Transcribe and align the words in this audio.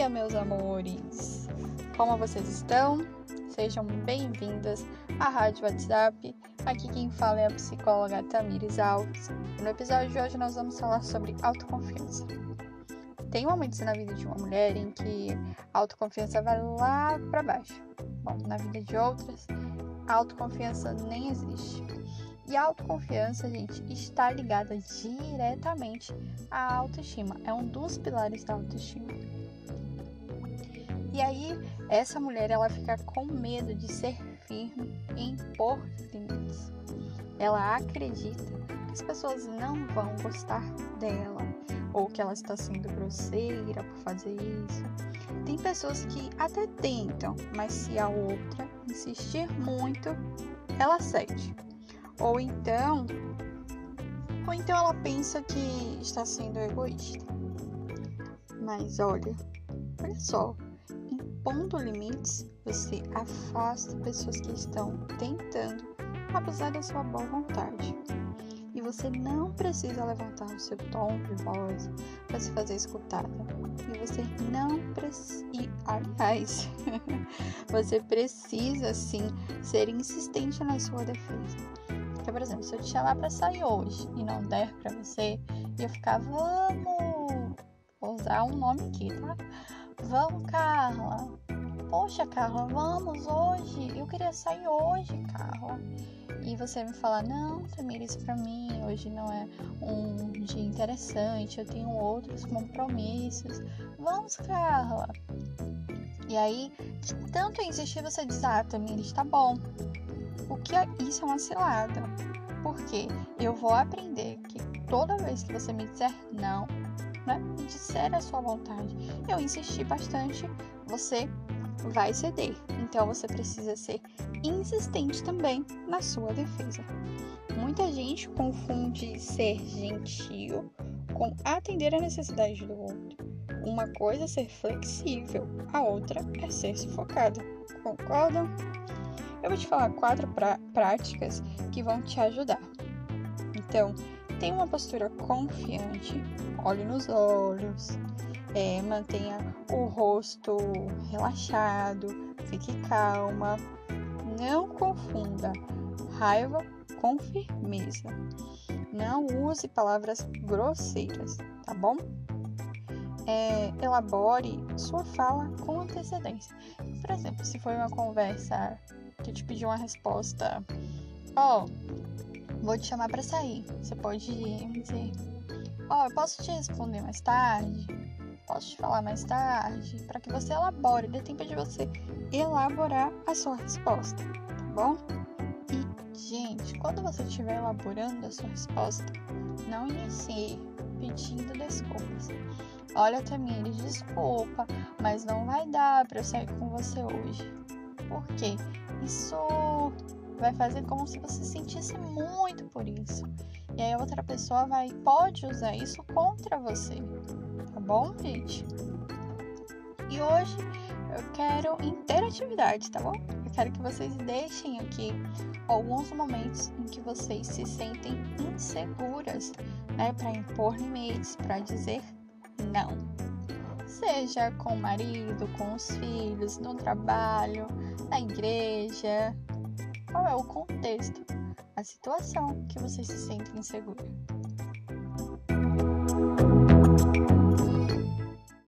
dia, 0.00 0.08
meus 0.08 0.34
amores! 0.34 1.46
Como 1.94 2.16
vocês 2.16 2.48
estão? 2.48 3.06
Sejam 3.50 3.84
bem-vindas 3.84 4.82
à 5.18 5.28
Rádio 5.28 5.64
WhatsApp. 5.64 6.34
Aqui 6.64 6.88
quem 6.88 7.10
fala 7.10 7.40
é 7.42 7.46
a 7.46 7.50
psicóloga 7.50 8.22
Tamires 8.22 8.78
Alves. 8.78 9.28
No 9.60 9.68
episódio 9.68 10.08
de 10.08 10.18
hoje 10.18 10.38
nós 10.38 10.54
vamos 10.54 10.80
falar 10.80 11.02
sobre 11.02 11.36
autoconfiança. 11.42 12.26
Tem 13.30 13.44
momentos 13.44 13.80
na 13.80 13.92
vida 13.92 14.14
de 14.14 14.24
uma 14.24 14.36
mulher 14.36 14.74
em 14.74 14.90
que 14.90 15.38
a 15.74 15.80
autoconfiança 15.80 16.40
vai 16.40 16.62
lá 16.62 17.20
para 17.30 17.42
baixo. 17.42 17.84
Bom, 18.22 18.38
na 18.46 18.56
vida 18.56 18.80
de 18.80 18.96
outras, 18.96 19.46
a 20.08 20.14
autoconfiança 20.14 20.94
nem 20.94 21.28
existe. 21.28 21.84
E 22.48 22.56
a 22.56 22.62
autoconfiança, 22.62 23.50
gente, 23.50 23.84
está 23.92 24.30
ligada 24.32 24.78
diretamente 24.78 26.10
à 26.50 26.76
autoestima. 26.76 27.36
É 27.44 27.52
um 27.52 27.66
dos 27.66 27.98
pilares 27.98 28.44
da 28.44 28.54
autoestima. 28.54 29.08
E 31.12 31.20
aí, 31.20 31.58
essa 31.88 32.20
mulher, 32.20 32.50
ela 32.50 32.68
fica 32.68 32.96
com 32.98 33.24
medo 33.24 33.74
de 33.74 33.92
ser 33.92 34.16
firme 34.46 34.94
e 35.16 35.30
impor 35.30 35.78
limites. 36.12 36.72
Ela 37.38 37.76
acredita 37.76 38.44
que 38.44 38.92
as 38.92 39.02
pessoas 39.02 39.46
não 39.46 39.86
vão 39.88 40.14
gostar 40.22 40.62
dela 40.98 41.40
ou 41.92 42.06
que 42.06 42.20
ela 42.20 42.32
está 42.32 42.56
sendo 42.56 42.88
grosseira 42.94 43.82
por 43.82 43.96
fazer 43.98 44.34
isso. 44.34 44.84
Tem 45.44 45.56
pessoas 45.56 46.04
que 46.06 46.30
até 46.38 46.66
tentam, 46.66 47.34
mas 47.56 47.72
se 47.72 47.98
a 47.98 48.08
outra 48.08 48.68
insistir 48.88 49.50
muito, 49.60 50.10
ela 50.78 51.00
cede. 51.00 51.54
Ou 52.20 52.38
então, 52.38 53.06
ou 54.46 54.54
então 54.54 54.76
ela 54.76 54.94
pensa 54.94 55.42
que 55.42 55.98
está 56.00 56.24
sendo 56.24 56.58
egoísta. 56.58 57.24
Mas 58.60 59.00
olha, 59.00 59.34
olha 60.02 60.14
só, 60.20 60.54
impondo 61.40 61.78
limites, 61.78 62.46
você 62.66 63.02
afasta 63.14 63.96
pessoas 63.98 64.40
que 64.40 64.52
estão 64.52 64.98
tentando 65.18 65.96
abusar 66.34 66.70
da 66.70 66.82
sua 66.82 67.02
boa 67.02 67.26
vontade. 67.26 67.94
E 68.74 68.80
você 68.82 69.10
não 69.10 69.50
precisa 69.52 70.04
levantar 70.04 70.46
o 70.46 70.60
seu 70.60 70.76
tom 70.90 71.20
de 71.22 71.42
voz 71.42 71.90
para 72.28 72.38
se 72.38 72.52
fazer 72.52 72.76
escutada. 72.76 73.28
E 73.92 73.98
você 73.98 74.22
não 74.50 74.92
precisa. 74.92 75.44
Aliás, 75.86 76.68
você 77.68 78.00
precisa 78.00 78.94
sim 78.94 79.22
ser 79.62 79.88
insistente 79.88 80.62
na 80.62 80.78
sua 80.78 81.04
defesa. 81.04 81.56
Porque, 82.14 82.30
por 82.30 82.42
exemplo, 82.42 82.62
se 82.62 82.74
eu 82.74 82.80
te 82.80 82.88
chamar 82.88 83.16
para 83.16 83.30
sair 83.30 83.64
hoje 83.64 84.06
e 84.14 84.22
não 84.22 84.42
der 84.42 84.72
para 84.74 84.92
você, 84.92 85.40
eu 85.78 85.88
ficar, 85.88 86.18
vamos, 86.18 87.56
vou 88.00 88.14
usar 88.14 88.44
um 88.44 88.56
nome 88.56 88.82
aqui, 88.88 89.08
tá? 89.20 89.36
Vamos, 90.04 90.42
Carla. 90.50 91.28
Poxa, 91.90 92.26
Carla, 92.26 92.66
vamos 92.66 93.26
hoje. 93.26 93.98
Eu 93.98 94.06
queria 94.06 94.32
sair 94.32 94.66
hoje, 94.66 95.16
Carla. 95.32 95.80
E 96.42 96.56
você 96.56 96.84
me 96.84 96.92
falar, 96.92 97.22
não, 97.22 97.68
Samira, 97.68 98.04
isso 98.04 98.18
pra 98.20 98.34
mim 98.34 98.68
hoje 98.84 99.10
não 99.10 99.30
é 99.30 99.46
um 99.82 100.32
dia 100.32 100.62
interessante, 100.62 101.58
eu 101.58 101.66
tenho 101.66 101.90
outros 101.90 102.44
compromissos. 102.44 103.60
Vamos, 103.98 104.36
Carla. 104.36 105.08
E 106.28 106.36
aí, 106.36 106.72
de 107.00 107.14
tanto 107.30 107.60
insistir, 107.60 108.02
você 108.02 108.24
diz, 108.24 108.42
ah, 108.44 108.64
Tamira, 108.64 109.00
está 109.00 109.24
bom. 109.24 109.56
O 110.48 110.56
que 110.56 110.74
é, 110.74 110.88
isso 111.00 111.22
é 111.22 111.26
uma 111.26 111.38
cilada. 111.38 112.02
Porque 112.62 113.08
eu 113.38 113.54
vou 113.54 113.74
aprender 113.74 114.38
que 114.48 114.58
toda 114.86 115.16
vez 115.18 115.42
que 115.42 115.52
você 115.52 115.72
me 115.72 115.86
disser 115.86 116.12
não, 116.32 116.66
né, 117.26 117.40
disser 117.66 118.14
a 118.14 118.20
sua 118.20 118.40
vontade, 118.40 118.96
eu 119.28 119.40
insistir 119.40 119.84
bastante, 119.84 120.48
você 120.86 121.28
vai 121.92 122.12
ceder. 122.12 122.54
Então 122.82 123.06
você 123.06 123.26
precisa 123.26 123.76
ser 123.76 124.00
insistente 124.42 125.22
também 125.22 125.64
na 125.88 126.00
sua 126.00 126.32
defesa. 126.32 126.84
Muita 127.56 127.90
gente 127.92 128.28
confunde 128.30 129.18
ser 129.18 129.58
gentil 129.58 130.70
com 131.14 131.34
atender 131.44 131.94
a 131.94 132.00
necessidade 132.00 132.64
do 132.66 132.74
outro. 132.74 133.16
Uma 133.64 133.86
coisa 133.92 134.24
é 134.24 134.26
ser 134.26 134.48
flexível, 134.48 135.46
a 135.72 135.82
outra 135.82 136.20
é 136.40 136.50
ser 136.50 136.76
sufocada. 136.76 137.42
Concordam? 137.82 138.48
Eu 139.42 139.50
vou 139.50 139.58
te 139.58 139.66
falar 139.66 139.90
quatro 139.90 140.28
práticas 140.72 141.42
que 141.72 141.82
vão 141.82 142.00
te 142.02 142.18
ajudar. 142.20 142.60
Então, 143.54 143.94
tenha 144.40 144.54
uma 144.54 144.66
postura 144.66 145.10
confiante, 145.10 146.14
olhe 146.64 146.82
nos 146.82 147.08
olhos, 147.10 147.90
é, 148.54 148.80
mantenha 148.80 149.54
o 149.70 149.84
rosto 149.84 150.56
relaxado, 151.10 152.34
fique 152.46 152.72
calma, 152.88 153.58
não 154.40 154.70
confunda 154.70 155.52
raiva 156.18 156.64
com 157.00 157.18
firmeza. 157.18 158.08
Não 158.92 159.26
use 159.26 159.68
palavras 159.68 160.22
grosseiras, 160.40 161.36
tá 161.64 161.74
bom? 161.74 161.96
É, 163.26 163.72
elabore 163.84 164.58
sua 164.76 165.04
fala 165.04 165.48
com 165.64 165.82
antecedência. 165.82 166.56
Por 167.00 167.10
exemplo, 167.10 167.44
se 167.44 167.58
for 167.58 167.74
uma 167.74 167.90
conversa 167.90 168.78
que 169.22 169.32
te 169.32 169.44
pediu 169.44 169.68
uma 169.68 169.76
resposta, 169.76 170.64
ó, 171.36 171.64
oh, 171.64 172.29
vou 172.62 172.78
te 172.78 172.86
chamar 172.86 173.08
para 173.08 173.22
sair. 173.22 173.64
Você 173.82 173.94
pode 173.94 174.26
dizer, 174.26 175.12
ó, 175.88 176.02
oh, 176.02 176.08
eu 176.08 176.14
posso 176.14 176.42
te 176.42 176.50
responder 176.50 177.00
mais 177.02 177.20
tarde? 177.20 177.86
Posso 178.46 178.70
te 178.70 178.76
falar 178.76 179.02
mais 179.02 179.24
tarde? 179.24 180.02
Para 180.04 180.20
que 180.20 180.30
você 180.30 180.52
elabore, 180.52 181.08
dê 181.08 181.20
tempo 181.22 181.44
de 181.44 181.54
você 181.54 181.88
elaborar 182.32 183.12
a 183.26 183.34
sua 183.34 183.56
resposta, 183.56 184.22
tá 184.24 184.64
bom? 184.74 184.96
E, 185.70 186.18
gente, 186.18 186.78
quando 186.78 187.02
você 187.02 187.22
estiver 187.22 187.56
elaborando 187.56 188.26
a 188.26 188.30
sua 188.30 188.48
resposta, 188.48 189.12
não 189.68 189.86
inicie 189.88 190.58
pedindo 190.98 191.52
desculpas. 191.52 192.28
Olha, 192.94 193.22
Tamires, 193.22 193.76
desculpa, 193.76 194.66
mas 195.00 195.24
não 195.24 195.46
vai 195.46 195.66
dar 195.68 196.06
para 196.06 196.20
eu 196.20 196.24
sair 196.24 196.46
com 196.58 196.68
você 196.70 197.00
hoje. 197.02 197.52
Por 198.08 198.26
quê? 198.36 198.56
Isso 199.04 199.36
vai 200.40 200.52
fazer 200.54 200.82
como 200.82 201.06
se 201.06 201.18
você 201.18 201.44
sentisse 201.44 201.96
muito 201.98 202.64
por 202.64 202.88
isso. 202.88 203.24
E 203.76 203.82
aí 203.82 203.92
a 203.92 203.98
outra 203.98 204.22
pessoa 204.22 204.66
vai 204.66 204.88
pode 205.04 205.46
usar 205.46 205.76
isso 205.76 206.02
contra 206.14 206.58
você. 206.58 206.96
Tá 207.72 207.80
bom, 207.80 208.12
gente? 208.18 208.64
E 210.08 210.20
hoje 210.20 210.56
eu 211.16 211.32
quero 211.32 211.76
interatividade, 211.84 212.90
tá 212.90 213.00
bom? 213.00 213.12
Eu 213.44 213.50
quero 213.52 213.70
que 213.70 213.80
vocês 213.80 214.16
deixem 214.16 214.80
aqui 214.80 215.12
alguns 215.68 216.10
momentos 216.12 216.72
em 216.78 216.84
que 216.84 217.00
vocês 217.00 217.46
se 217.46 217.64
sentem 217.66 218.14
inseguras, 218.52 219.52
né, 219.96 220.12
para 220.14 220.30
impor 220.30 220.76
limites, 220.76 221.36
para 221.36 221.60
dizer 221.60 222.00
não. 222.72 222.88
Seja 223.86 224.50
com 224.52 224.74
o 224.74 224.80
marido, 224.80 225.48
com 225.58 225.74
os 225.74 225.90
filhos, 225.96 226.58
no 226.58 226.74
trabalho, 226.74 227.66
na 228.08 228.20
igreja. 228.20 229.34
Qual 230.10 230.26
é 230.26 230.34
o 230.34 230.42
contexto, 230.42 231.24
a 231.76 231.84
situação 231.84 232.66
que 232.66 232.80
você 232.80 233.04
se 233.04 233.16
sente 233.16 233.56
insegura? 233.56 234.04